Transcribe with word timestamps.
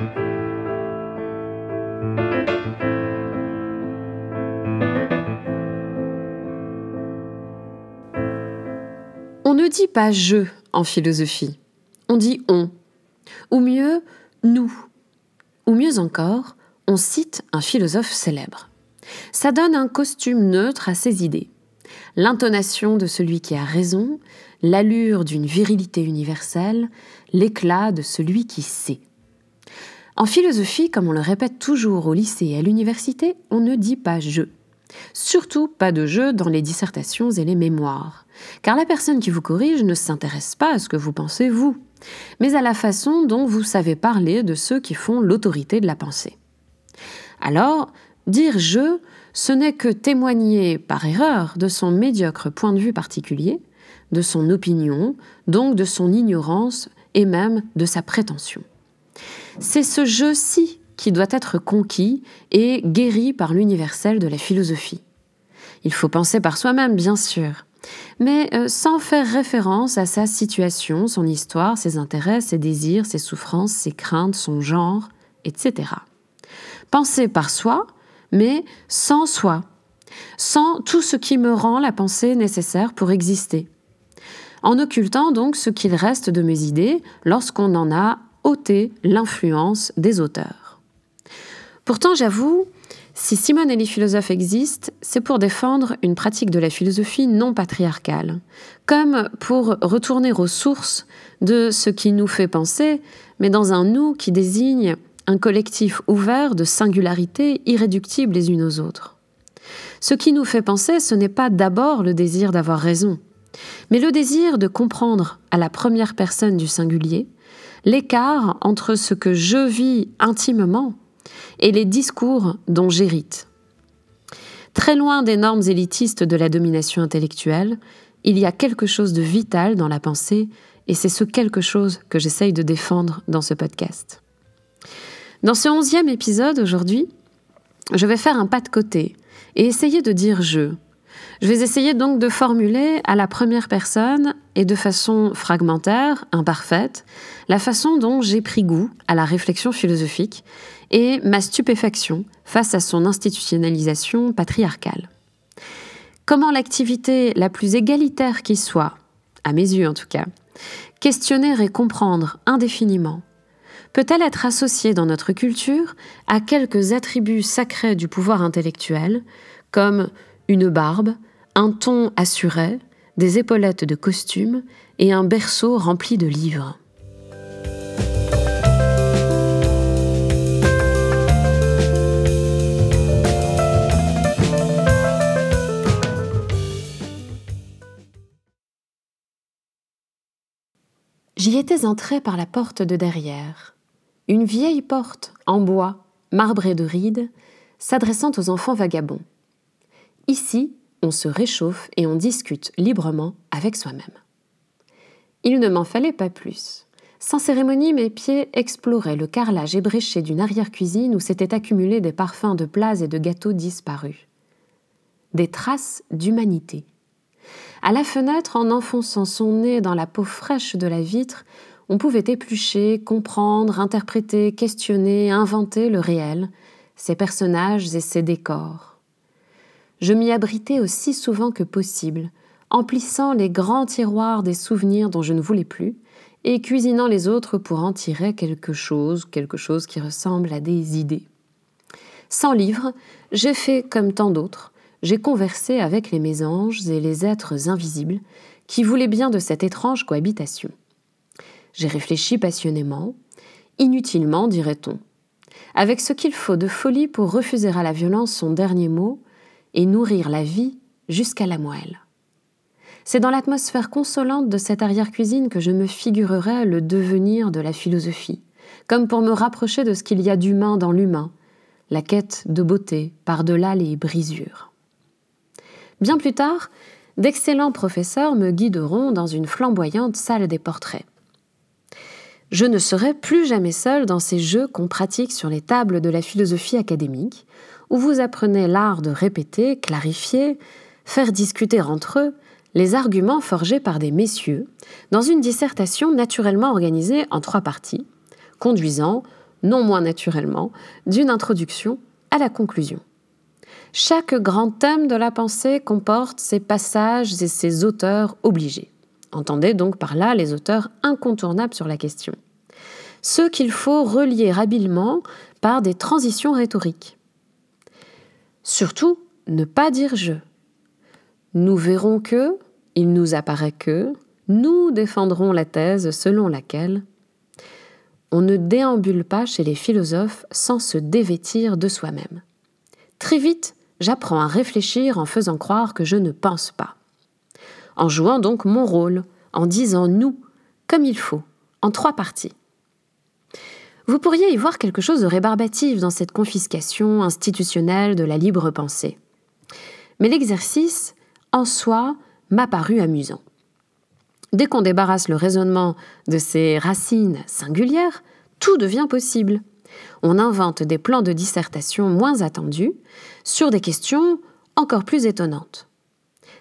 On 0.00 0.04
ne 9.54 9.66
dit 9.66 9.88
pas 9.88 10.12
je 10.12 10.44
en 10.72 10.84
philosophie, 10.84 11.58
on 12.08 12.16
dit 12.16 12.42
on, 12.48 12.70
ou 13.50 13.58
mieux 13.58 14.04
nous, 14.44 14.72
ou 15.66 15.74
mieux 15.74 15.98
encore, 15.98 16.54
on 16.86 16.96
cite 16.96 17.42
un 17.52 17.60
philosophe 17.60 18.12
célèbre. 18.12 18.70
Ça 19.32 19.50
donne 19.50 19.74
un 19.74 19.88
costume 19.88 20.48
neutre 20.48 20.88
à 20.88 20.94
ses 20.94 21.24
idées. 21.24 21.50
L'intonation 22.14 22.98
de 22.98 23.06
celui 23.06 23.40
qui 23.40 23.56
a 23.56 23.64
raison, 23.64 24.20
l'allure 24.62 25.24
d'une 25.24 25.46
virilité 25.46 26.04
universelle, 26.04 26.88
l'éclat 27.32 27.90
de 27.90 28.02
celui 28.02 28.46
qui 28.46 28.62
sait. 28.62 29.00
En 30.18 30.26
philosophie, 30.26 30.90
comme 30.90 31.06
on 31.06 31.12
le 31.12 31.20
répète 31.20 31.60
toujours 31.60 32.08
au 32.08 32.12
lycée 32.12 32.46
et 32.46 32.58
à 32.58 32.62
l'université, 32.62 33.36
on 33.50 33.60
ne 33.60 33.76
dit 33.76 33.94
pas 33.94 34.18
je. 34.18 34.42
Surtout 35.12 35.68
pas 35.68 35.92
de 35.92 36.06
jeu 36.06 36.32
dans 36.32 36.48
les 36.48 36.60
dissertations 36.60 37.30
et 37.30 37.44
les 37.44 37.54
mémoires, 37.54 38.26
car 38.62 38.74
la 38.74 38.84
personne 38.84 39.20
qui 39.20 39.30
vous 39.30 39.40
corrige 39.40 39.84
ne 39.84 39.94
s'intéresse 39.94 40.56
pas 40.56 40.74
à 40.74 40.78
ce 40.80 40.88
que 40.88 40.96
vous 40.96 41.12
pensez 41.12 41.48
vous, 41.48 41.76
mais 42.40 42.56
à 42.56 42.62
la 42.62 42.74
façon 42.74 43.26
dont 43.26 43.46
vous 43.46 43.62
savez 43.62 43.94
parler 43.94 44.42
de 44.42 44.56
ceux 44.56 44.80
qui 44.80 44.94
font 44.94 45.20
l'autorité 45.20 45.80
de 45.80 45.86
la 45.86 45.94
pensée. 45.94 46.36
Alors, 47.40 47.92
dire 48.26 48.58
je, 48.58 48.98
ce 49.32 49.52
n'est 49.52 49.74
que 49.74 49.88
témoigner 49.88 50.78
par 50.78 51.06
erreur 51.06 51.54
de 51.56 51.68
son 51.68 51.92
médiocre 51.92 52.50
point 52.50 52.72
de 52.72 52.80
vue 52.80 52.92
particulier, 52.92 53.62
de 54.10 54.22
son 54.22 54.50
opinion, 54.50 55.14
donc 55.46 55.76
de 55.76 55.84
son 55.84 56.12
ignorance 56.12 56.88
et 57.14 57.24
même 57.24 57.62
de 57.76 57.86
sa 57.86 58.02
prétention. 58.02 58.64
C'est 59.60 59.82
ce 59.82 60.04
je-ci 60.04 60.80
qui 60.96 61.10
doit 61.10 61.26
être 61.30 61.58
conquis 61.58 62.22
et 62.52 62.80
guéri 62.84 63.32
par 63.32 63.52
l'universel 63.52 64.18
de 64.18 64.28
la 64.28 64.38
philosophie. 64.38 65.02
Il 65.84 65.92
faut 65.92 66.08
penser 66.08 66.40
par 66.40 66.56
soi-même, 66.56 66.94
bien 66.94 67.16
sûr, 67.16 67.66
mais 68.20 68.48
euh, 68.54 68.68
sans 68.68 68.98
faire 68.98 69.26
référence 69.26 69.98
à 69.98 70.06
sa 70.06 70.26
situation, 70.26 71.06
son 71.06 71.26
histoire, 71.26 71.76
ses 71.76 71.98
intérêts, 71.98 72.40
ses 72.40 72.58
désirs, 72.58 73.06
ses 73.06 73.18
souffrances, 73.18 73.72
ses 73.72 73.92
craintes, 73.92 74.34
son 74.34 74.60
genre, 74.60 75.08
etc. 75.44 75.90
Penser 76.90 77.26
par 77.28 77.50
soi, 77.50 77.86
mais 78.32 78.64
sans 78.86 79.26
soi, 79.26 79.62
sans 80.36 80.80
tout 80.82 81.02
ce 81.02 81.16
qui 81.16 81.36
me 81.36 81.52
rend 81.52 81.80
la 81.80 81.92
pensée 81.92 82.36
nécessaire 82.36 82.92
pour 82.92 83.10
exister, 83.10 83.68
en 84.62 84.78
occultant 84.78 85.32
donc 85.32 85.56
ce 85.56 85.70
qu'il 85.70 85.94
reste 85.94 86.30
de 86.30 86.42
mes 86.42 86.62
idées 86.62 87.02
lorsqu'on 87.24 87.74
en 87.74 87.92
a 87.92 88.18
ôté 88.48 88.92
l'influence 89.04 89.92
des 89.96 90.20
auteurs. 90.20 90.80
Pourtant, 91.84 92.14
j'avoue, 92.14 92.66
si 93.14 93.36
Simone 93.36 93.70
et 93.70 93.76
les 93.76 93.86
philosophes 93.86 94.30
existent, 94.30 94.90
c'est 95.02 95.20
pour 95.20 95.38
défendre 95.38 95.96
une 96.02 96.14
pratique 96.14 96.50
de 96.50 96.58
la 96.58 96.70
philosophie 96.70 97.26
non 97.26 97.52
patriarcale, 97.52 98.40
comme 98.86 99.28
pour 99.38 99.76
retourner 99.82 100.32
aux 100.32 100.46
sources 100.46 101.06
de 101.40 101.70
ce 101.70 101.90
qui 101.90 102.12
nous 102.12 102.26
fait 102.26 102.48
penser, 102.48 103.02
mais 103.38 103.50
dans 103.50 103.72
un 103.72 103.84
nous 103.84 104.14
qui 104.14 104.32
désigne 104.32 104.96
un 105.26 105.36
collectif 105.36 106.00
ouvert 106.06 106.54
de 106.54 106.64
singularités 106.64 107.60
irréductibles 107.66 108.34
les 108.34 108.50
unes 108.50 108.62
aux 108.62 108.80
autres. 108.80 109.16
Ce 110.00 110.14
qui 110.14 110.32
nous 110.32 110.44
fait 110.44 110.62
penser, 110.62 111.00
ce 111.00 111.14
n'est 111.14 111.28
pas 111.28 111.50
d'abord 111.50 112.02
le 112.02 112.14
désir 112.14 112.50
d'avoir 112.50 112.78
raison, 112.78 113.18
mais 113.90 113.98
le 113.98 114.12
désir 114.12 114.58
de 114.58 114.66
comprendre 114.66 115.38
à 115.50 115.58
la 115.58 115.70
première 115.70 116.14
personne 116.14 116.56
du 116.56 116.66
singulier 116.66 117.26
l'écart 117.84 118.58
entre 118.60 118.94
ce 118.94 119.14
que 119.14 119.34
je 119.34 119.66
vis 119.66 120.08
intimement 120.18 120.94
et 121.60 121.72
les 121.72 121.84
discours 121.84 122.56
dont 122.66 122.90
j'hérite. 122.90 123.46
Très 124.74 124.94
loin 124.94 125.22
des 125.22 125.36
normes 125.36 125.62
élitistes 125.62 126.22
de 126.22 126.36
la 126.36 126.48
domination 126.48 127.02
intellectuelle, 127.02 127.78
il 128.24 128.38
y 128.38 128.44
a 128.44 128.52
quelque 128.52 128.86
chose 128.86 129.12
de 129.12 129.22
vital 129.22 129.76
dans 129.76 129.88
la 129.88 130.00
pensée, 130.00 130.48
et 130.86 130.94
c'est 130.94 131.08
ce 131.08 131.24
quelque 131.24 131.60
chose 131.60 132.00
que 132.08 132.18
j'essaye 132.18 132.52
de 132.52 132.62
défendre 132.62 133.22
dans 133.28 133.42
ce 133.42 133.54
podcast. 133.54 134.22
Dans 135.42 135.54
ce 135.54 135.68
onzième 135.68 136.08
épisode 136.08 136.58
aujourd'hui, 136.58 137.08
je 137.94 138.06
vais 138.06 138.16
faire 138.16 138.38
un 138.38 138.46
pas 138.46 138.60
de 138.60 138.68
côté 138.68 139.16
et 139.56 139.66
essayer 139.66 140.02
de 140.02 140.12
dire 140.12 140.42
je. 140.42 140.70
Je 141.40 141.48
vais 141.48 141.60
essayer 141.60 141.94
donc 141.94 142.18
de 142.18 142.28
formuler 142.28 143.00
à 143.04 143.14
la 143.14 143.26
première 143.26 143.68
personne 143.68 144.34
et 144.54 144.64
de 144.64 144.74
façon 144.74 145.32
fragmentaire, 145.34 146.24
imparfaite, 146.32 147.04
la 147.48 147.58
façon 147.58 147.96
dont 147.96 148.22
j'ai 148.22 148.42
pris 148.42 148.64
goût 148.64 148.90
à 149.06 149.14
la 149.14 149.24
réflexion 149.24 149.70
philosophique 149.70 150.44
et 150.90 151.20
ma 151.22 151.40
stupéfaction 151.40 152.24
face 152.44 152.74
à 152.74 152.80
son 152.80 153.06
institutionnalisation 153.06 154.32
patriarcale. 154.32 155.08
Comment 156.26 156.50
l'activité 156.50 157.32
la 157.34 157.48
plus 157.50 157.74
égalitaire 157.74 158.42
qui 158.42 158.56
soit, 158.56 158.94
à 159.44 159.52
mes 159.52 159.72
yeux 159.72 159.88
en 159.88 159.94
tout 159.94 160.08
cas, 160.08 160.26
questionner 161.00 161.54
et 161.62 161.68
comprendre 161.68 162.38
indéfiniment, 162.46 163.22
peut-elle 163.92 164.22
être 164.22 164.44
associée 164.44 164.94
dans 164.94 165.06
notre 165.06 165.32
culture 165.32 165.94
à 166.26 166.40
quelques 166.40 166.92
attributs 166.92 167.42
sacrés 167.42 167.94
du 167.94 168.08
pouvoir 168.08 168.42
intellectuel, 168.42 169.22
comme 169.70 170.10
une 170.48 170.70
barbe, 170.70 171.14
un 171.54 171.70
ton 171.70 172.10
assuré, 172.16 172.78
des 173.18 173.38
épaulettes 173.38 173.84
de 173.84 173.94
costume 173.94 174.62
et 174.98 175.12
un 175.12 175.24
berceau 175.24 175.76
rempli 175.76 176.16
de 176.16 176.26
livres. 176.26 176.78
J'y 191.36 191.56
étais 191.56 191.84
entré 191.84 192.20
par 192.20 192.36
la 192.36 192.46
porte 192.46 192.82
de 192.82 192.96
derrière, 192.96 193.76
une 194.26 194.44
vieille 194.44 194.82
porte 194.82 195.34
en 195.46 195.60
bois, 195.60 196.04
marbrée 196.32 196.74
de 196.74 196.84
rides, 196.84 197.30
s'adressant 197.78 198.32
aux 198.36 198.50
enfants 198.50 198.74
vagabonds. 198.74 199.20
Ici, 200.28 200.76
on 201.02 201.10
se 201.10 201.26
réchauffe 201.26 201.88
et 201.96 202.06
on 202.06 202.14
discute 202.14 202.70
librement 202.76 203.34
avec 203.50 203.76
soi-même. 203.76 204.04
Il 205.42 205.58
ne 205.58 205.68
m'en 205.68 205.84
fallait 205.84 206.12
pas 206.12 206.28
plus. 206.28 206.86
Sans 207.18 207.38
cérémonie, 207.38 207.94
mes 207.94 208.10
pieds 208.10 208.50
exploraient 208.52 209.16
le 209.16 209.26
carrelage 209.26 209.74
ébréché 209.74 210.20
d'une 210.20 210.40
arrière-cuisine 210.40 211.14
où 211.14 211.20
s'étaient 211.20 211.54
accumulés 211.54 212.02
des 212.02 212.12
parfums 212.12 212.54
de 212.54 212.66
plats 212.66 213.00
et 213.00 213.08
de 213.08 213.16
gâteaux 213.18 213.54
disparus. 213.54 214.28
Des 215.32 215.48
traces 215.48 216.02
d'humanité. 216.10 216.84
À 217.80 217.92
la 217.92 218.04
fenêtre, 218.04 218.56
en 218.56 218.70
enfonçant 218.70 219.24
son 219.24 219.62
nez 219.62 219.80
dans 219.80 219.94
la 219.94 220.06
peau 220.06 220.24
fraîche 220.24 220.76
de 220.76 220.86
la 220.86 221.00
vitre, 221.00 221.46
on 221.88 221.96
pouvait 221.96 222.24
éplucher, 222.26 223.00
comprendre, 223.02 223.80
interpréter, 223.80 224.52
questionner, 224.52 225.30
inventer 225.30 225.88
le 225.88 226.00
réel, 226.00 226.50
ses 226.96 227.14
personnages 227.14 227.94
et 227.94 228.00
ses 228.00 228.22
décors. 228.22 228.87
Je 230.00 230.12
m'y 230.12 230.30
abritais 230.30 230.80
aussi 230.80 231.12
souvent 231.12 231.50
que 231.50 231.64
possible, 231.64 232.30
emplissant 232.70 233.32
les 233.32 233.50
grands 233.50 233.86
tiroirs 233.86 234.42
des 234.42 234.54
souvenirs 234.54 235.10
dont 235.10 235.22
je 235.22 235.32
ne 235.32 235.40
voulais 235.40 235.64
plus, 235.64 235.96
et 236.44 236.60
cuisinant 236.60 237.08
les 237.08 237.26
autres 237.26 237.58
pour 237.58 237.80
en 237.80 237.92
tirer 237.92 238.34
quelque 238.34 238.72
chose, 238.72 239.24
quelque 239.24 239.56
chose 239.56 239.86
qui 239.86 240.00
ressemble 240.00 240.52
à 240.52 240.60
des 240.60 240.98
idées. 240.98 241.26
Sans 242.28 242.52
livre, 242.52 242.92
j'ai 243.32 243.54
fait 243.54 243.82
comme 243.82 244.12
tant 244.12 244.30
d'autres, 244.30 244.72
j'ai 245.02 245.18
conversé 245.18 245.80
avec 245.80 246.10
les 246.10 246.18
mésanges 246.18 246.88
et 246.88 247.00
les 247.00 247.24
êtres 247.24 247.68
invisibles 247.68 248.20
qui 248.66 248.82
voulaient 248.82 249.08
bien 249.08 249.30
de 249.30 249.38
cette 249.38 249.62
étrange 249.62 250.04
cohabitation. 250.04 250.70
J'ai 251.72 251.88
réfléchi 251.88 252.38
passionnément, 252.38 253.14
inutilement, 253.78 254.48
dirait-on, 254.48 254.98
avec 255.74 256.00
ce 256.00 256.12
qu'il 256.12 256.32
faut 256.32 256.56
de 256.56 256.68
folie 256.68 257.08
pour 257.08 257.30
refuser 257.30 257.68
à 257.68 257.82
la 257.82 257.92
violence 257.92 258.32
son 258.32 258.50
dernier 258.50 258.88
mot 258.88 259.20
et 259.74 259.86
nourrir 259.86 260.28
la 260.28 260.42
vie 260.42 260.78
jusqu'à 261.08 261.46
la 261.46 261.58
moelle. 261.58 262.00
C'est 263.04 263.20
dans 263.20 263.30
l'atmosphère 263.30 263.88
consolante 263.88 264.48
de 264.48 264.58
cette 264.58 264.82
arrière-cuisine 264.82 265.48
que 265.48 265.60
je 265.60 265.70
me 265.70 265.86
figurerais 265.86 266.66
le 266.66 266.82
devenir 266.82 267.50
de 267.50 267.60
la 267.60 267.72
philosophie, 267.72 268.42
comme 268.86 269.08
pour 269.08 269.22
me 269.22 269.30
rapprocher 269.30 269.84
de 269.84 269.94
ce 269.94 270.02
qu'il 270.02 270.20
y 270.20 270.30
a 270.30 270.36
d'humain 270.36 270.76
dans 270.76 270.92
l'humain, 270.92 271.30
la 271.90 272.02
quête 272.02 272.44
de 272.46 272.62
beauté 272.62 273.12
par-delà 273.24 273.74
les 273.74 273.96
brisures. 273.96 274.72
Bien 276.00 276.18
plus 276.18 276.34
tard, 276.34 276.70
d'excellents 277.16 277.72
professeurs 277.72 278.34
me 278.34 278.50
guideront 278.50 279.10
dans 279.10 279.26
une 279.26 279.46
flamboyante 279.46 280.16
salle 280.16 280.46
des 280.46 280.58
portraits. 280.58 281.06
Je 282.50 282.64
ne 282.64 282.78
serai 282.78 283.12
plus 283.12 283.46
jamais 283.46 283.72
seul 283.72 284.06
dans 284.06 284.20
ces 284.20 284.38
jeux 284.38 284.66
qu'on 284.68 284.88
pratique 284.88 285.32
sur 285.32 285.50
les 285.50 285.60
tables 285.60 286.00
de 286.00 286.08
la 286.08 286.22
philosophie 286.22 286.76
académique, 286.76 287.46
où 287.90 287.98
vous 287.98 288.20
apprenez 288.20 288.66
l'art 288.66 289.02
de 289.02 289.10
répéter, 289.10 289.78
clarifier, 289.78 290.58
faire 291.04 291.32
discuter 291.32 291.80
entre 291.80 292.18
eux 292.18 292.34
les 292.74 292.94
arguments 292.94 293.40
forgés 293.40 293.80
par 293.80 293.98
des 293.98 294.12
messieurs, 294.12 294.66
dans 295.10 295.22
une 295.22 295.40
dissertation 295.40 296.12
naturellement 296.12 296.70
organisée 296.70 297.24
en 297.30 297.40
trois 297.40 297.62
parties, 297.62 298.06
conduisant 298.58 299.22
non 299.62 299.82
moins 299.82 300.00
naturellement, 300.00 300.70
d'une 301.06 301.30
introduction 301.30 301.98
à 302.30 302.38
la 302.38 302.48
conclusion. 302.48 303.00
Chaque 303.92 304.34
grand 304.34 304.70
thème 304.70 305.08
de 305.08 305.16
la 305.16 305.30
pensée 305.30 305.80
comporte 305.80 306.40
ses 306.40 306.60
passages 306.60 307.42
et 307.42 307.48
ses 307.48 307.84
auteurs 307.84 308.36
obligés. 308.42 308.92
Entendez 309.32 309.74
donc 309.74 309.96
par 309.96 310.14
là 310.14 310.34
les 310.34 310.52
auteurs 310.52 310.90
incontournables 311.02 311.74
sur 311.74 311.88
la 311.88 311.96
question. 311.96 312.34
Ceux 313.22 313.48
qu'il 313.48 313.72
faut 313.72 314.04
relier 314.04 314.52
habilement 314.56 315.22
par 315.60 315.82
des 315.82 315.94
transitions 315.94 316.52
rhétoriques. 316.52 317.17
Surtout, 318.78 319.18
ne 319.48 319.64
pas 319.64 319.90
dire 319.90 320.14
je. 320.14 320.34
Nous 321.52 321.76
verrons 321.76 322.20
que, 322.20 322.56
il 322.94 323.12
nous 323.12 323.34
apparaît 323.34 323.72
que, 323.72 324.12
nous 324.46 324.92
défendrons 324.92 325.50
la 325.50 325.64
thèse 325.64 326.12
selon 326.12 326.46
laquelle 326.46 327.02
on 328.30 328.40
ne 328.40 328.56
déambule 328.56 329.24
pas 329.24 329.46
chez 329.46 329.64
les 329.64 329.74
philosophes 329.74 330.46
sans 330.52 330.78
se 330.78 330.96
dévêtir 330.96 331.76
de 331.76 331.88
soi-même. 331.88 332.42
Très 333.18 333.38
vite, 333.38 333.74
j'apprends 333.98 334.38
à 334.38 334.46
réfléchir 334.46 335.18
en 335.18 335.26
faisant 335.26 335.58
croire 335.58 335.92
que 335.92 336.04
je 336.04 336.14
ne 336.14 336.30
pense 336.30 336.70
pas. 336.70 336.94
En 337.96 338.08
jouant 338.08 338.38
donc 338.38 338.64
mon 338.64 338.86
rôle, 338.86 339.24
en 339.52 339.66
disant 339.66 340.06
nous, 340.06 340.38
comme 340.86 341.04
il 341.04 341.18
faut, 341.18 341.42
en 341.82 341.90
trois 341.90 342.14
parties. 342.14 342.54
Vous 344.08 344.18
pourriez 344.18 344.50
y 344.50 344.56
voir 344.56 344.78
quelque 344.78 345.02
chose 345.02 345.20
de 345.20 345.26
rébarbatif 345.26 346.00
dans 346.00 346.08
cette 346.08 346.32
confiscation 346.32 347.22
institutionnelle 347.22 348.16
de 348.16 348.24
la 348.24 348.38
libre 348.38 348.70
pensée. 348.70 349.18
Mais 350.18 350.30
l'exercice, 350.30 351.14
en 351.52 351.66
soi, 351.66 352.16
m'a 352.48 352.66
paru 352.66 353.00
amusant. 353.00 353.42
Dès 354.54 354.64
qu'on 354.64 354.80
débarrasse 354.80 355.28
le 355.28 355.36
raisonnement 355.36 355.94
de 356.26 356.38
ses 356.38 356.78
racines 356.78 357.40
singulières, 357.46 358.22
tout 358.60 358.78
devient 358.78 359.06
possible. 359.10 359.60
On 360.22 360.38
invente 360.38 360.82
des 360.82 360.96
plans 360.96 361.22
de 361.22 361.34
dissertation 361.34 362.08
moins 362.08 362.40
attendus 362.40 362.94
sur 363.44 363.68
des 363.68 363.80
questions 363.80 364.40
encore 364.76 365.04
plus 365.04 365.26
étonnantes. 365.26 365.87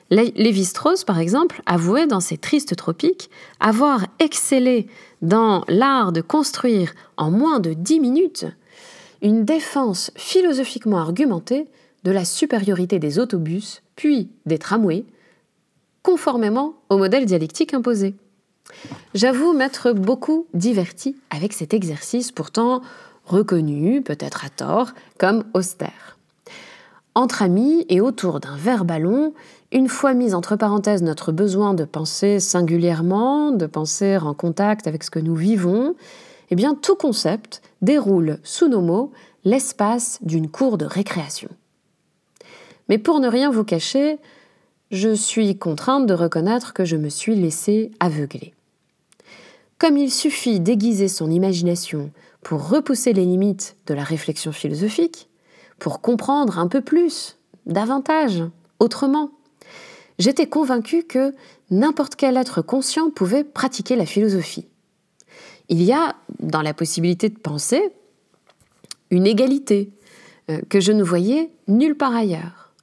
Lévi-Strauss, 0.10 1.04
par 1.04 1.20
exemple, 1.20 1.62
avouait 1.66 2.08
dans 2.08 2.20
ses 2.20 2.38
tristes 2.38 2.76
tropiques 2.76 3.30
avoir 3.60 4.06
excellé 4.20 4.88
dans 5.22 5.64
l'art 5.68 6.12
de 6.12 6.22
construire 6.22 6.94
en 7.18 7.30
moins 7.30 7.60
de 7.60 7.74
dix 7.74 8.00
minutes 8.00 8.46
une 9.22 9.46
défense 9.46 10.12
philosophiquement 10.16 11.00
argumentée 11.00 11.68
de 12.04 12.12
la 12.12 12.24
supériorité 12.24 13.00
des 13.00 13.20
autobus, 13.20 13.82
puis 13.96 14.30
des 14.46 14.60
tramways, 14.60 15.06
conformément 16.04 16.76
au 16.90 16.98
modèle 16.98 17.26
dialectique 17.26 17.74
imposé. 17.74 18.16
J'avoue 19.14 19.54
m'être 19.54 19.92
beaucoup 19.92 20.48
diverti 20.54 21.16
avec 21.30 21.54
cet 21.54 21.74
exercice 21.74 22.32
pourtant 22.32 22.82
reconnu, 23.26 24.02
peut-être 24.02 24.46
à 24.46 24.50
tort, 24.50 24.92
comme 25.18 25.44
austère. 25.54 26.18
Entre 27.16 27.42
amis 27.42 27.86
et 27.90 28.00
autour 28.00 28.40
d'un 28.40 28.56
verre 28.56 28.86
ballon, 28.86 29.34
une 29.72 29.90
fois 29.90 30.14
mis 30.14 30.34
entre 30.34 30.56
parenthèses 30.56 31.04
notre 31.04 31.32
besoin 31.32 31.74
de 31.74 31.84
penser 31.84 32.40
singulièrement, 32.40 33.52
de 33.52 33.66
penser 33.66 34.18
en 34.18 34.34
contact 34.34 34.88
avec 34.88 35.04
ce 35.04 35.12
que 35.12 35.20
nous 35.20 35.36
vivons, 35.36 35.96
eh 36.50 36.56
bien 36.56 36.76
tout 36.76 36.96
concept 36.96 37.62
déroule 37.82 38.40
sous 38.44 38.68
nos 38.68 38.82
mots 38.82 39.12
l'espace 39.44 40.20
d'une 40.22 40.50
cour 40.50 40.78
de 40.78 40.86
récréation. 40.86 41.50
Mais 42.90 42.98
pour 42.98 43.20
ne 43.20 43.28
rien 43.28 43.52
vous 43.52 43.66
cacher, 43.66 44.20
je 44.92 45.14
suis 45.14 45.58
contrainte 45.58 46.06
de 46.06 46.14
reconnaître 46.14 46.74
que 46.74 46.86
je 46.86 46.96
me 46.96 47.10
suis 47.10 47.36
laissée 47.36 47.92
aveugler. 48.00 48.54
Comme 49.80 49.98
il 49.98 50.12
suffit 50.12 50.60
d'aiguiser 50.60 51.10
son 51.10 51.30
imagination 51.30 52.12
pour 52.42 52.70
repousser 52.70 53.12
les 53.12 53.26
limites 53.26 53.76
de 53.86 53.94
la 53.94 54.04
réflexion 54.04 54.54
philosophique, 54.54 55.30
pour 55.78 56.02
comprendre 56.02 56.58
un 56.58 56.68
peu 56.68 56.82
plus, 56.82 57.38
davantage, 57.66 58.44
autrement, 58.80 59.32
j'étais 60.20 60.48
convaincue 60.48 61.04
que 61.04 61.34
n'importe 61.70 62.16
quel 62.16 62.38
être 62.38 62.62
conscient 62.62 63.10
pouvait 63.10 63.44
pratiquer 63.44 63.96
la 63.96 64.06
philosophie. 64.06 64.68
Il 65.70 65.82
y 65.84 65.92
a, 65.92 66.16
dans 66.40 66.62
la 66.62 66.74
possibilité 66.74 67.30
de 67.30 67.38
penser, 67.38 67.92
une 69.10 69.28
égalité 69.28 69.90
euh, 70.50 70.62
que 70.70 70.80
je 70.80 70.92
ne 70.92 71.04
voyais 71.04 71.52
nulle 71.68 71.96
part 71.96 72.16
ailleurs. 72.16 72.74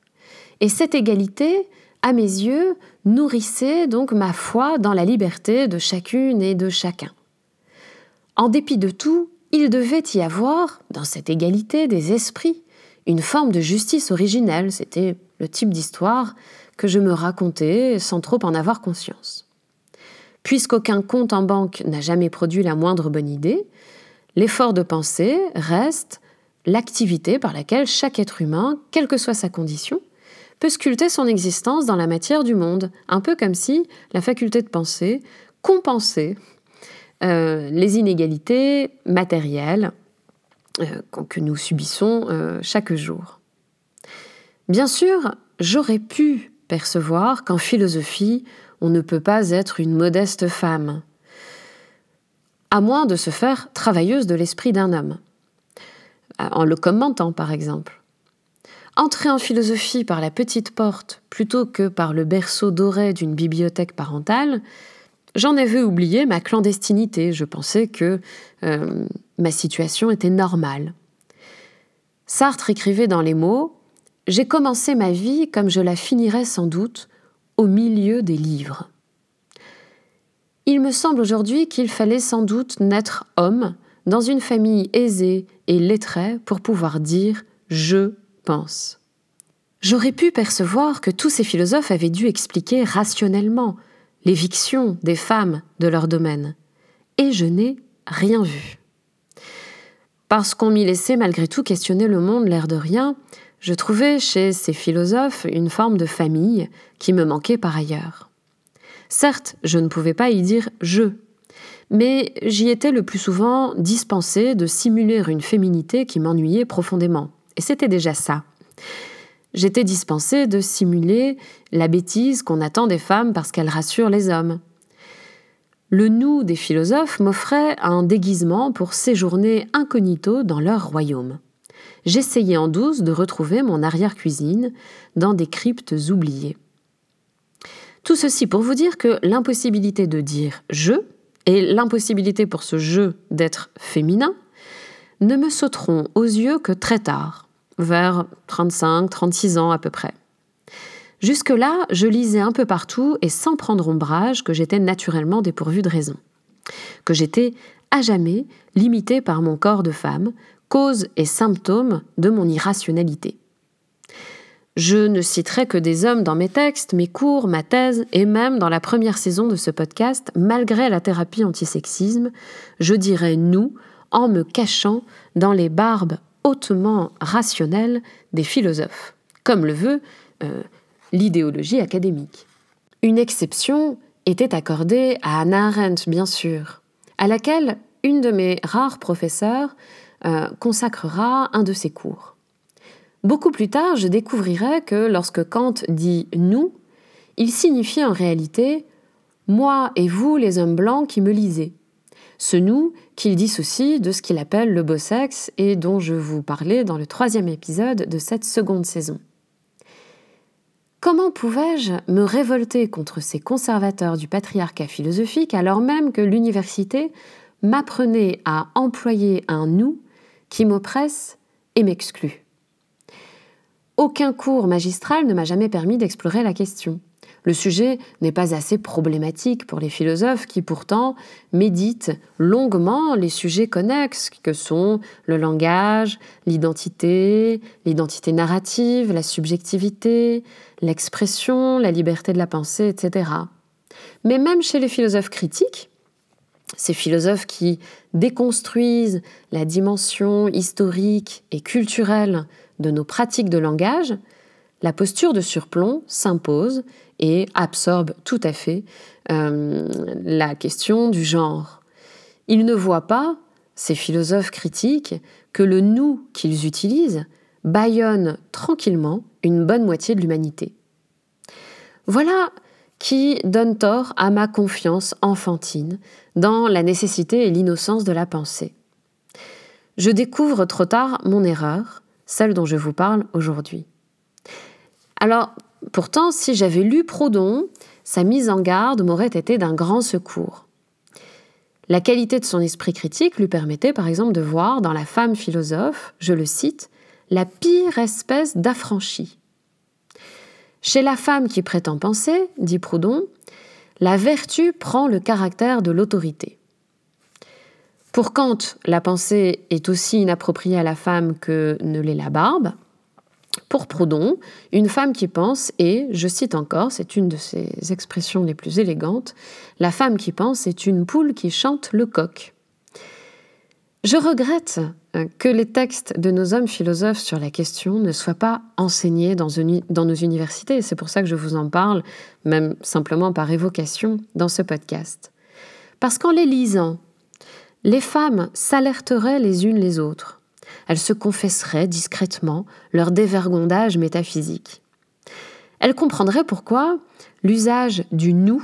Et 0.61 0.69
cette 0.69 0.95
égalité, 0.95 1.69
à 2.03 2.13
mes 2.13 2.23
yeux, 2.23 2.77
nourrissait 3.05 3.87
donc 3.87 4.13
ma 4.13 4.33
foi 4.33 4.79
dans 4.79 4.93
la 4.93 5.05
liberté 5.05 5.69
de 5.69 5.79
chacune 5.79 6.43
et 6.43 6.55
de 6.55 6.69
chacun. 6.69 7.13
En 8.37 8.49
dépit 8.49 8.79
de 8.79 8.91
tout, 8.91 9.31
il 9.53 9.71
devait 9.71 10.03
y 10.15 10.21
avoir, 10.21 10.81
dans 10.91 11.05
cette 11.05 11.31
égalité 11.31 11.87
des 11.87 12.13
esprits, 12.13 12.63
une 13.07 13.21
forme 13.21 13.53
de 13.53 13.61
justice 13.61 14.11
originelle, 14.11 14.73
c'était 14.73 15.17
le 15.39 15.49
type 15.49 15.71
d'histoire 15.71 16.35
que 16.77 16.89
je 16.89 16.99
me 16.99 17.13
racontais 17.13 17.99
sans 17.99 18.21
trop 18.21 18.39
en 18.43 18.55
avoir 18.55 18.81
conscience. 18.81 19.47
Puisqu'aucun 20.43 21.03
compte 21.03 21.33
en 21.33 21.43
banque 21.43 21.83
n'a 21.87 22.01
jamais 22.01 22.31
produit 22.31 22.63
la 22.63 22.75
moindre 22.75 23.09
bonne 23.11 23.29
idée, 23.29 23.67
l'effort 24.37 24.75
de 24.75 24.83
pensée 24.83 25.41
reste 25.55 26.21
l'activité 26.67 27.39
par 27.39 27.53
laquelle 27.53 27.87
chaque 27.87 28.19
être 28.19 28.43
humain, 28.43 28.79
quelle 28.91 29.09
que 29.09 29.17
soit 29.17 29.35
sa 29.35 29.49
condition, 29.49 30.01
peut 30.61 30.69
sculpter 30.69 31.09
son 31.09 31.27
existence 31.27 31.87
dans 31.87 31.97
la 31.97 32.07
matière 32.07 32.45
du 32.45 32.55
monde, 32.55 32.91
un 33.09 33.21
peu 33.21 33.37
comme 33.37 33.55
si 33.55 33.87
la 34.13 34.21
faculté 34.21 34.63
de 34.63 34.69
penser 34.69 35.23
compensait 35.63 36.37
euh, 37.23 37.71
les 37.71 37.99
inégalités 37.99 38.91
matérielles 39.07 39.93
euh, 40.81 41.03
que 41.29 41.41
nous 41.41 41.57
subissons 41.57 42.27
euh, 42.29 42.59
chaque 42.63 42.95
jour. 42.95 43.41
Bien 44.69 44.87
sûr, 44.87 45.35
j'aurais 45.61 45.99
pu 45.99 46.54
percevoir 46.69 47.45
qu'en 47.45 47.59
philosophie, 47.59 48.45
on 48.81 48.89
ne 48.89 49.01
peut 49.01 49.21
pas 49.21 49.51
être 49.51 49.81
une 49.81 49.95
modeste 49.95 50.49
femme, 50.49 51.03
à 52.71 52.81
moins 52.81 53.07
de 53.07 53.17
se 53.17 53.31
faire 53.31 53.73
travailleuse 53.73 54.27
de 54.27 54.35
l'esprit 54.35 54.73
d'un 54.73 54.93
homme, 54.93 55.19
en 56.39 56.65
le 56.65 56.77
commentant 56.77 57.33
par 57.33 57.53
exemple. 57.53 58.01
Entrer 58.97 59.29
en 59.29 59.39
philosophie 59.39 60.05
par 60.05 60.21
la 60.21 60.31
petite 60.31 60.71
porte 60.71 61.23
plutôt 61.29 61.67
que 61.67 61.89
par 61.89 62.13
le 62.13 62.25
berceau 62.25 62.71
doré 62.71 63.13
d'une 63.13 63.35
bibliothèque 63.35 63.95
parentale, 63.95 64.63
j'en 65.35 65.57
avais 65.57 65.83
oublié 65.83 66.27
ma 66.27 66.41
clandestinité. 66.41 67.33
Je 67.33 67.45
pensais 67.45 67.89
que 67.89 68.21
euh, 68.63 69.07
ma 69.39 69.51
situation 69.51 70.13
était 70.13 70.31
normale. 70.31 70.95
Sartre 72.27 72.71
écrivait 72.71 73.09
dans 73.09 73.21
les 73.21 73.35
mots 73.35 73.77
J'ai 74.27 74.47
commencé 74.47 74.95
ma 74.95 75.13
vie 75.13 75.51
comme 75.51 75.69
je 75.69 75.81
la 75.81 75.97
finirais 75.97 76.45
sans 76.45 76.67
doute, 76.67 77.09
au 77.57 77.67
milieu 77.67 78.23
des 78.23 78.37
livres. 78.37 78.91
Il 80.67 80.81
me 80.81 80.93
semble 80.93 81.21
aujourd'hui 81.21 81.69
qu'il 81.69 81.91
fallait 81.91 82.21
sans 82.21 82.43
doute 82.43 82.81
naître 82.81 83.27
homme 83.37 83.75
dans 84.07 84.23
une 84.23 84.41
famille 84.41 84.89
aisée 84.93 85.47
et 85.67 85.79
lettrée 85.79 86.39
pour 86.45 86.61
pouvoir 86.61 87.01
dire 87.01 87.43
je 87.69 88.13
pense. 88.45 88.99
J'aurais 89.81 90.13
pu 90.13 90.33
percevoir 90.33 91.03
que 91.03 91.11
tous 91.11 91.29
ces 91.29 91.45
philosophes 91.45 91.91
avaient 91.91 92.11
dû 92.11 92.27
expliquer 92.27 92.85
rationnellement 92.85 93.77
l'éviction 94.25 94.97
des 95.03 95.17
femmes 95.17 95.61
de 95.81 95.89
leur 95.89 96.09
domaine, 96.09 96.55
et 97.19 97.33
je 97.33 97.45
n'ai 97.45 97.77
rien 98.07 98.43
vu. 98.43 98.79
Parce 100.31 100.55
qu'on 100.55 100.71
m'y 100.71 100.87
laissait 100.87 101.17
malgré 101.17 101.47
tout 101.47 101.63
questionner 101.63 102.09
le 102.09 102.21
monde 102.21 102.49
l'air 102.49 102.67
de 102.67 102.77
rien, 102.77 103.17
je 103.65 103.73
trouvais 103.73 104.19
chez 104.21 104.53
ces 104.53 104.75
philosophes 104.75 105.47
une 105.51 105.71
forme 105.71 105.97
de 105.97 106.05
famille 106.05 106.69
qui 106.99 107.15
me 107.15 107.25
manquait 107.25 107.57
par 107.57 107.75
ailleurs. 107.75 108.29
Certes, 109.09 109.57
je 109.65 109.79
ne 109.79 109.89
pouvais 109.89 110.13
pas 110.13 110.29
y 110.29 110.43
dire 110.43 110.69
je, 110.83 111.05
mais 111.89 112.35
j'y 112.43 112.69
étais 112.69 112.91
le 112.91 113.03
plus 113.03 113.19
souvent 113.19 113.73
dispensée 113.77 114.55
de 114.55 114.67
simuler 114.67 115.23
une 115.29 115.41
féminité 115.41 116.05
qui 116.05 116.21
m'ennuyait 116.21 116.67
profondément. 116.67 117.31
Et 117.57 117.63
c'était 117.63 117.89
déjà 117.89 118.13
ça. 118.13 118.45
J'étais 119.55 119.85
dispensée 119.85 120.47
de 120.47 120.61
simuler 120.61 121.39
la 121.73 121.89
bêtise 121.89 122.43
qu'on 122.43 122.61
attend 122.61 122.87
des 122.87 122.99
femmes 122.99 123.33
parce 123.33 123.51
qu'elles 123.51 123.71
rassurent 123.71 124.11
les 124.11 124.29
hommes. 124.29 124.61
Le 125.89 126.09
nous 126.09 126.45
des 126.45 126.57
philosophes 126.57 127.19
m'offrait 127.19 127.77
un 127.81 128.03
déguisement 128.03 128.73
pour 128.73 128.93
séjourner 128.93 129.69
incognito 129.73 130.43
dans 130.43 130.61
leur 130.61 130.89
royaume. 130.89 131.39
J'essayais 132.05 132.57
en 132.57 132.69
douce 132.69 133.03
de 133.03 133.13
retrouver 133.13 133.63
mon 133.63 133.83
arrière-cuisine 133.83 134.73
dans 135.17 135.35
des 135.35 135.47
cryptes 135.47 135.95
oubliées. 136.11 136.57
Tout 138.03 138.17
ceci 138.17 138.47
pour 138.47 138.61
vous 138.61 138.75
dire 138.75 138.99
que 138.99 139.19
l'impossibilité 139.23 140.07
de 140.07 140.21
dire 140.21 140.63
je 140.71 140.93
et 141.47 141.63
l'impossibilité 141.73 142.47
pour 142.47 142.63
ce 142.63 142.79
je 142.79 143.13
d'être 143.31 143.71
féminin 143.79 144.35
ne 145.21 145.37
me 145.37 145.49
sauteront 145.49 146.09
aux 146.15 146.25
yeux 146.25 146.59
que 146.59 146.73
très 146.73 146.99
tard, 146.99 147.49
vers 147.79 148.27
35, 148.47 149.09
36 149.09 149.59
ans 149.59 149.71
à 149.71 149.79
peu 149.79 149.91
près. 149.91 150.13
Jusque-là, 151.21 151.87
je 151.91 152.07
lisais 152.07 152.41
un 152.41 152.53
peu 152.53 152.67
partout 152.67 153.17
et 153.23 153.31
sans 153.31 153.57
prendre 153.57 153.89
ombrage 153.89 154.45
que 154.45 154.53
j'étais 154.53 154.79
naturellement 154.79 155.41
dépourvue 155.41 155.81
de 155.81 155.89
raison, 155.89 156.17
que 157.07 157.15
j'étais 157.15 157.55
à 157.91 158.03
jamais 158.03 158.47
limité 158.75 159.21
par 159.21 159.41
mon 159.41 159.57
corps 159.57 159.83
de 159.83 159.93
femme, 159.93 160.33
cause 160.75 161.07
et 161.17 161.25
symptôme 161.25 162.03
de 162.19 162.31
mon 162.31 162.49
irrationalité. 162.49 163.37
Je 164.75 165.07
ne 165.07 165.23
citerai 165.23 165.67
que 165.67 165.79
des 165.79 166.05
hommes 166.05 166.25
dans 166.25 166.35
mes 166.35 166.49
textes, 166.49 166.95
mes 166.95 167.07
cours, 167.07 167.47
ma 167.47 167.63
thèse, 167.63 168.07
et 168.11 168.25
même 168.27 168.59
dans 168.59 168.69
la 168.69 168.81
première 168.81 169.17
saison 169.17 169.47
de 169.47 169.55
ce 169.55 169.71
podcast, 169.71 170.33
malgré 170.35 170.89
la 170.89 171.01
thérapie 171.01 171.45
antisexisme, 171.45 172.33
je 172.81 172.97
dirais 172.97 173.37
nous 173.37 173.73
en 174.11 174.27
me 174.27 174.43
cachant 174.43 175.05
dans 175.37 175.53
les 175.53 175.69
barbes 175.69 176.19
hautement 176.43 177.13
rationnelles 177.21 178.03
des 178.33 178.43
philosophes, 178.43 179.15
comme 179.45 179.65
le 179.65 179.75
veut 179.75 180.03
euh, 180.43 180.65
l'idéologie 181.13 181.79
académique. 181.79 182.49
Une 183.03 183.19
exception 183.19 183.97
était 184.27 184.57
accordée 184.57 185.19
à 185.23 185.41
Hannah 185.41 185.69
Arendt, 185.69 186.11
bien 186.11 186.27
sûr, 186.27 186.83
à 187.17 187.29
laquelle 187.29 187.79
une 188.03 188.21
de 188.21 188.33
mes 188.33 188.59
rares 188.65 188.99
professeurs 188.99 189.77
euh, 190.25 190.49
consacrera 190.59 191.51
un 191.57 191.63
de 191.63 191.73
ses 191.73 191.91
cours. 191.91 192.37
Beaucoup 193.23 193.51
plus 193.51 193.69
tard, 193.69 193.97
je 193.97 194.09
découvrirai 194.09 194.83
que 194.83 195.07
lorsque 195.07 195.49
Kant 195.49 195.75
dit 195.89 196.29
nous, 196.37 196.75
il 197.37 197.51
signifie 197.51 198.05
en 198.05 198.13
réalité 198.13 198.87
moi 199.49 199.93
et 199.97 200.09
vous, 200.09 200.37
les 200.37 200.59
hommes 200.59 200.77
blancs 200.77 201.09
qui 201.09 201.21
me 201.21 201.31
lisez. 201.31 201.75
Ce 202.39 202.57
nous 202.57 202.93
qu'il 203.17 203.37
dissocie 203.37 204.01
de 204.01 204.13
ce 204.13 204.23
qu'il 204.23 204.39
appelle 204.39 204.73
le 204.73 204.83
beau 204.83 204.99
sexe 204.99 205.51
et 205.57 205.77
dont 205.77 206.01
je 206.01 206.15
vous 206.15 206.43
parlais 206.43 206.85
dans 206.85 206.99
le 206.99 207.07
troisième 207.07 207.49
épisode 207.49 208.09
de 208.09 208.19
cette 208.19 208.45
seconde 208.45 208.87
saison. 208.87 209.19
Comment 211.01 211.31
pouvais-je 211.31 211.93
me 212.09 212.23
révolter 212.23 212.89
contre 212.89 213.21
ces 213.21 213.39
conservateurs 213.39 214.17
du 214.17 214.27
patriarcat 214.27 214.87
philosophique 214.87 215.53
alors 215.55 215.81
même 215.81 216.13
que 216.13 216.23
l'université 216.23 217.13
m'apprenait 217.63 218.41
à 218.45 218.69
employer 218.75 219.45
un 219.49 219.67
nous 219.67 219.99
qui 220.55 220.67
m'oppresse 220.67 221.37
et 221.75 221.83
m'exclut 221.83 222.45
aucun 223.97 224.33
cours 224.33 224.69
magistral 224.69 225.27
ne 225.27 225.35
m'a 225.35 225.45
jamais 225.45 225.69
permis 225.69 225.99
d'explorer 225.99 226.43
la 226.43 226.53
question. 226.53 227.01
Le 227.43 227.53
sujet 227.53 227.99
n'est 228.21 228.33
pas 228.33 228.55
assez 228.55 228.79
problématique 228.79 229.67
pour 229.67 229.81
les 229.81 229.89
philosophes 229.89 230.47
qui 230.47 230.63
pourtant 230.63 231.17
méditent 231.53 232.13
longuement 232.39 233.17
les 233.17 233.29
sujets 233.29 233.67
connexes 233.67 234.31
que 234.31 234.53
sont 234.53 235.01
le 235.27 235.39
langage, 235.39 236.19
l'identité, 236.47 237.61
l'identité 237.85 238.33
narrative, 238.33 239.13
la 239.13 239.23
subjectivité, 239.23 240.45
l'expression, 240.81 241.79
la 241.79 241.91
liberté 241.91 242.33
de 242.33 242.39
la 242.39 242.47
pensée, 242.47 242.89
etc. 242.89 243.31
Mais 244.23 244.39
même 244.39 244.63
chez 244.63 244.79
les 244.79 244.89
philosophes 244.89 245.31
critiques, 245.31 245.91
ces 246.77 246.95
philosophes 246.95 247.47
qui 247.47 247.79
déconstruisent 248.13 249.23
la 249.53 249.65
dimension 249.65 250.49
historique 250.49 251.45
et 251.51 251.61
culturelle 251.61 252.47
de 252.79 252.91
nos 252.91 253.05
pratiques 253.05 253.51
de 253.51 253.59
langage, 253.59 254.15
la 254.83 254.93
posture 254.93 255.33
de 255.33 255.41
surplomb 255.41 256.03
s'impose 256.07 256.83
et 257.19 257.47
absorbe 257.55 258.13
tout 258.25 258.41
à 258.43 258.53
fait 258.53 258.85
euh, 259.31 259.89
la 260.25 260.55
question 260.55 261.09
du 261.09 261.25
genre. 261.25 261.81
Ils 262.49 262.65
ne 262.65 262.75
voient 262.75 263.07
pas, 263.07 263.37
ces 263.75 263.95
philosophes 263.95 264.51
critiques, 264.51 265.15
que 265.53 265.63
le 265.63 265.81
nous 265.81 266.27
qu'ils 266.33 266.67
utilisent 266.67 267.25
bâillonne 267.65 268.37
tranquillement 268.53 269.25
une 269.43 269.65
bonne 269.65 269.85
moitié 269.85 270.15
de 270.15 270.21
l'humanité. 270.21 270.75
Voilà 272.07 272.51
qui 272.99 273.39
donne 273.45 273.77
tort 273.77 274.13
à 274.17 274.31
ma 274.31 274.49
confiance 274.49 275.15
enfantine 275.23 275.99
dans 276.37 276.69
la 276.69 276.83
nécessité 276.83 277.47
et 277.47 277.51
l'innocence 277.51 278.05
de 278.05 278.13
la 278.13 278.27
pensée. 278.27 278.75
Je 279.97 280.11
découvre 280.11 280.65
trop 280.65 280.87
tard 280.87 281.21
mon 281.25 281.45
erreur, 281.45 282.03
celle 282.27 282.55
dont 282.55 282.65
je 282.65 282.77
vous 282.77 282.93
parle 282.93 283.25
aujourd'hui. 283.33 283.85
Alors, 285.21 285.51
pourtant, 285.93 286.31
si 286.31 286.55
j'avais 286.55 286.83
lu 286.83 287.05
Proudhon, 287.05 287.69
sa 288.03 288.25
mise 288.25 288.51
en 288.51 288.61
garde 288.61 289.03
m'aurait 289.03 289.27
été 289.27 289.59
d'un 289.59 289.75
grand 289.75 290.01
secours. 290.01 290.67
La 291.89 292.01
qualité 292.01 292.41
de 292.41 292.45
son 292.45 292.61
esprit 292.61 292.95
critique 292.95 293.37
lui 293.37 293.49
permettait 293.49 293.93
par 293.93 294.09
exemple 294.09 294.33
de 294.33 294.41
voir 294.41 294.81
dans 294.81 294.93
la 294.93 295.05
femme 295.05 295.37
philosophe, 295.37 296.15
je 296.19 296.33
le 296.33 296.47
cite, 296.47 296.91
la 297.31 297.45
pire 297.45 297.99
espèce 297.99 298.57
d'affranchie. 298.57 299.39
Chez 300.87 301.01
la 301.01 301.17
femme 301.17 301.49
qui 301.49 301.63
prétend 301.63 301.97
penser, 301.97 302.51
dit 302.59 302.79
Proudhon, 302.79 303.25
la 304.01 304.19
vertu 304.19 304.75
prend 304.75 305.09
le 305.09 305.19
caractère 305.19 305.81
de 305.81 305.91
l'autorité. 305.91 306.59
Pour 308.13 308.35
Kant, 308.35 308.59
la 308.85 309.01
pensée 309.01 309.65
est 309.71 309.89
aussi 309.89 310.21
inappropriée 310.21 310.79
à 310.79 310.83
la 310.83 310.95
femme 310.95 311.39
que 311.39 311.79
ne 311.81 312.01
l'est 312.01 312.15
la 312.15 312.29
barbe. 312.29 312.75
Pour 313.71 313.87
Proudhon, 313.87 314.37
une 314.73 314.91
femme 314.91 315.15
qui 315.15 315.27
pense 315.27 315.73
est, 315.79 316.07
je 316.11 316.29
cite 316.29 316.55
encore, 316.55 316.93
c'est 316.93 317.17
une 317.17 317.31
de 317.31 317.39
ses 317.39 317.71
expressions 317.91 318.45
les 318.45 318.55
plus 318.55 318.79
élégantes, 318.79 319.35
la 319.79 319.91
femme 319.91 320.19
qui 320.19 320.33
pense 320.33 320.67
est 320.67 320.85
une 320.85 321.07
poule 321.07 321.33
qui 321.33 321.51
chante 321.51 321.89
le 321.93 322.05
coq. 322.05 322.53
Je 324.05 324.19
regrette 324.19 324.81
que 325.39 325.49
les 325.49 325.67
textes 325.67 326.19
de 326.19 326.31
nos 326.31 326.55
hommes 326.55 326.69
philosophes 326.69 327.19
sur 327.19 327.39
la 327.39 327.51
question 327.51 327.99
ne 327.99 328.13
soient 328.13 328.35
pas 328.35 328.63
enseignés 328.77 329.37
dans, 329.37 329.49
dans 329.91 330.05
nos 330.05 330.15
universités. 330.15 330.83
C'est 330.83 330.97
pour 330.97 331.09
ça 331.09 331.23
que 331.23 331.29
je 331.29 331.37
vous 331.37 331.55
en 331.55 331.69
parle, 331.69 332.03
même 332.45 332.75
simplement 332.83 333.33
par 333.33 333.51
évocation, 333.51 334.19
dans 334.35 334.49
ce 334.49 334.63
podcast. 334.63 335.33
Parce 336.01 336.19
qu'en 336.19 336.33
les 336.33 336.47
lisant, 336.47 336.99
les 337.85 338.01
femmes 338.01 338.49
s'alerteraient 338.55 339.39
les 339.39 339.67
unes 339.67 339.79
les 339.79 339.99
autres. 339.99 340.41
Elles 340.89 340.99
se 340.99 341.13
confesseraient 341.13 341.87
discrètement 341.87 342.67
leur 342.93 343.11
dévergondage 343.11 343.99
métaphysique. 343.99 344.83
Elles 345.79 345.95
comprendraient 345.95 346.45
pourquoi 346.45 346.99
l'usage 347.43 348.05
du 348.11 348.33
nous 348.33 348.63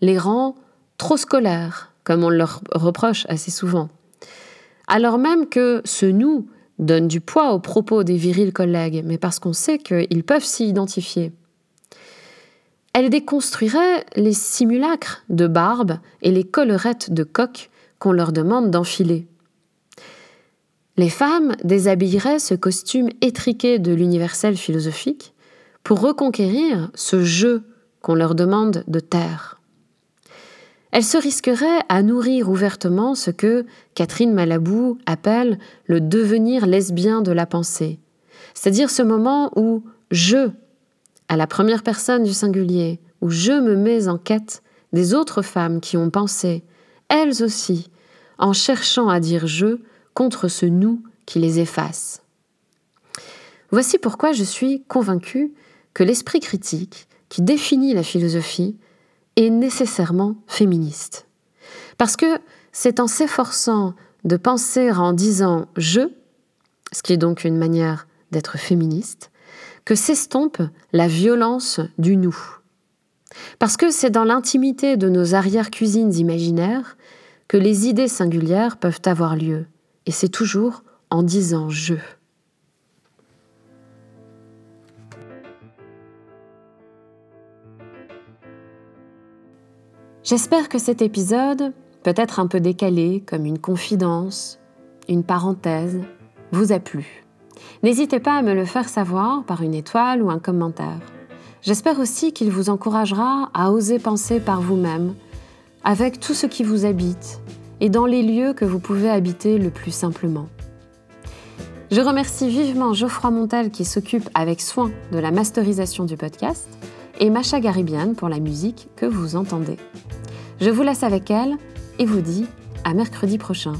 les 0.00 0.18
rend 0.18 0.54
trop 0.98 1.16
scolaires, 1.16 1.92
comme 2.04 2.22
on 2.22 2.30
leur 2.30 2.60
reproche 2.72 3.26
assez 3.28 3.50
souvent. 3.50 3.88
Alors 4.94 5.18
même 5.18 5.48
que 5.48 5.82
ce 5.84 6.06
nous 6.06 6.46
donne 6.78 7.08
du 7.08 7.20
poids 7.20 7.52
aux 7.52 7.58
propos 7.58 8.04
des 8.04 8.16
virils 8.16 8.52
collègues, 8.52 9.02
mais 9.04 9.18
parce 9.18 9.40
qu'on 9.40 9.52
sait 9.52 9.78
qu'ils 9.78 10.22
peuvent 10.22 10.44
s'y 10.44 10.68
identifier. 10.68 11.32
Elle 12.92 13.10
déconstruirait 13.10 14.06
les 14.14 14.32
simulacres 14.32 15.24
de 15.30 15.48
barbe 15.48 15.98
et 16.22 16.30
les 16.30 16.44
collerettes 16.44 17.12
de 17.12 17.24
coq 17.24 17.70
qu'on 17.98 18.12
leur 18.12 18.30
demande 18.30 18.70
d'enfiler. 18.70 19.26
Les 20.96 21.10
femmes 21.10 21.56
déshabilleraient 21.64 22.38
ce 22.38 22.54
costume 22.54 23.08
étriqué 23.20 23.80
de 23.80 23.92
l'universel 23.92 24.56
philosophique 24.56 25.34
pour 25.82 26.02
reconquérir 26.02 26.92
ce 26.94 27.24
jeu 27.24 27.64
qu'on 28.00 28.14
leur 28.14 28.36
demande 28.36 28.84
de 28.86 29.00
taire. 29.00 29.60
Elles 30.94 31.02
se 31.02 31.18
risqueraient 31.18 31.80
à 31.88 32.04
nourrir 32.04 32.48
ouvertement 32.48 33.16
ce 33.16 33.32
que 33.32 33.66
Catherine 33.94 34.32
Malabou 34.32 34.96
appelle 35.06 35.58
le 35.86 36.00
devenir 36.00 36.66
lesbien 36.66 37.20
de 37.20 37.32
la 37.32 37.46
pensée, 37.46 37.98
c'est-à-dire 38.54 38.90
ce 38.90 39.02
moment 39.02 39.50
où 39.56 39.82
je 40.12 40.50
à 41.28 41.36
la 41.36 41.48
première 41.48 41.82
personne 41.82 42.22
du 42.22 42.32
singulier, 42.32 43.00
où 43.20 43.28
je 43.28 43.50
me 43.50 43.74
mets 43.74 44.06
en 44.06 44.18
quête 44.18 44.62
des 44.92 45.14
autres 45.14 45.42
femmes 45.42 45.80
qui 45.80 45.96
ont 45.96 46.10
pensé, 46.10 46.62
elles 47.08 47.42
aussi, 47.42 47.90
en 48.38 48.52
cherchant 48.52 49.08
à 49.08 49.18
dire 49.18 49.48
je 49.48 49.80
contre 50.14 50.46
ce 50.46 50.64
nous 50.64 51.02
qui 51.26 51.40
les 51.40 51.58
efface. 51.58 52.22
Voici 53.72 53.98
pourquoi 53.98 54.30
je 54.30 54.44
suis 54.44 54.84
convaincue 54.86 55.54
que 55.92 56.04
l'esprit 56.04 56.38
critique, 56.38 57.08
qui 57.30 57.42
définit 57.42 57.94
la 57.94 58.04
philosophie, 58.04 58.76
est 59.36 59.50
nécessairement 59.50 60.36
féministe. 60.46 61.26
Parce 61.98 62.16
que 62.16 62.38
c'est 62.72 63.00
en 63.00 63.06
s'efforçant 63.06 63.94
de 64.24 64.36
penser 64.36 64.90
en 64.90 65.12
disant 65.12 65.66
je, 65.76 66.00
ce 66.92 67.02
qui 67.02 67.12
est 67.12 67.18
donc 67.18 67.44
une 67.44 67.56
manière 67.56 68.06
d'être 68.30 68.58
féministe, 68.58 69.30
que 69.84 69.94
s'estompe 69.94 70.62
la 70.92 71.08
violence 71.08 71.80
du 71.98 72.16
nous. 72.16 72.36
Parce 73.58 73.76
que 73.76 73.90
c'est 73.90 74.10
dans 74.10 74.24
l'intimité 74.24 74.96
de 74.96 75.08
nos 75.08 75.34
arrière-cuisines 75.34 76.14
imaginaires 76.14 76.96
que 77.48 77.56
les 77.56 77.86
idées 77.88 78.08
singulières 78.08 78.78
peuvent 78.78 79.02
avoir 79.04 79.36
lieu, 79.36 79.66
et 80.06 80.10
c'est 80.10 80.28
toujours 80.28 80.82
en 81.10 81.22
disant 81.22 81.68
je. 81.68 81.94
J'espère 90.24 90.70
que 90.70 90.78
cet 90.78 91.02
épisode, 91.02 91.74
peut-être 92.02 92.40
un 92.40 92.46
peu 92.46 92.58
décalé, 92.58 93.22
comme 93.26 93.44
une 93.44 93.58
confidence, 93.58 94.58
une 95.06 95.22
parenthèse, 95.22 96.00
vous 96.50 96.72
a 96.72 96.78
plu. 96.78 97.26
N'hésitez 97.82 98.20
pas 98.20 98.38
à 98.38 98.40
me 98.40 98.54
le 98.54 98.64
faire 98.64 98.88
savoir 98.88 99.44
par 99.44 99.60
une 99.60 99.74
étoile 99.74 100.22
ou 100.22 100.30
un 100.30 100.38
commentaire. 100.38 101.00
J'espère 101.60 102.00
aussi 102.00 102.32
qu'il 102.32 102.50
vous 102.50 102.70
encouragera 102.70 103.50
à 103.52 103.70
oser 103.70 103.98
penser 103.98 104.40
par 104.40 104.62
vous-même, 104.62 105.14
avec 105.84 106.20
tout 106.20 106.32
ce 106.32 106.46
qui 106.46 106.64
vous 106.64 106.86
habite, 106.86 107.42
et 107.80 107.90
dans 107.90 108.06
les 108.06 108.22
lieux 108.22 108.54
que 108.54 108.64
vous 108.64 108.78
pouvez 108.78 109.10
habiter 109.10 109.58
le 109.58 109.68
plus 109.68 109.92
simplement. 109.92 110.48
Je 111.90 112.00
remercie 112.00 112.48
vivement 112.48 112.94
Geoffroy 112.94 113.30
Montel 113.30 113.70
qui 113.70 113.84
s'occupe 113.84 114.30
avec 114.34 114.62
soin 114.62 114.90
de 115.12 115.18
la 115.18 115.30
masterisation 115.30 116.04
du 116.04 116.16
podcast 116.16 116.70
et 117.20 117.30
Macha 117.30 117.60
Garibian 117.60 118.14
pour 118.14 118.28
la 118.28 118.40
musique 118.40 118.88
que 118.96 119.06
vous 119.06 119.36
entendez. 119.36 119.76
Je 120.60 120.70
vous 120.70 120.82
laisse 120.82 121.02
avec 121.02 121.30
elle 121.30 121.56
et 121.98 122.06
vous 122.06 122.20
dis 122.20 122.46
à 122.84 122.94
mercredi 122.94 123.38
prochain. 123.38 123.74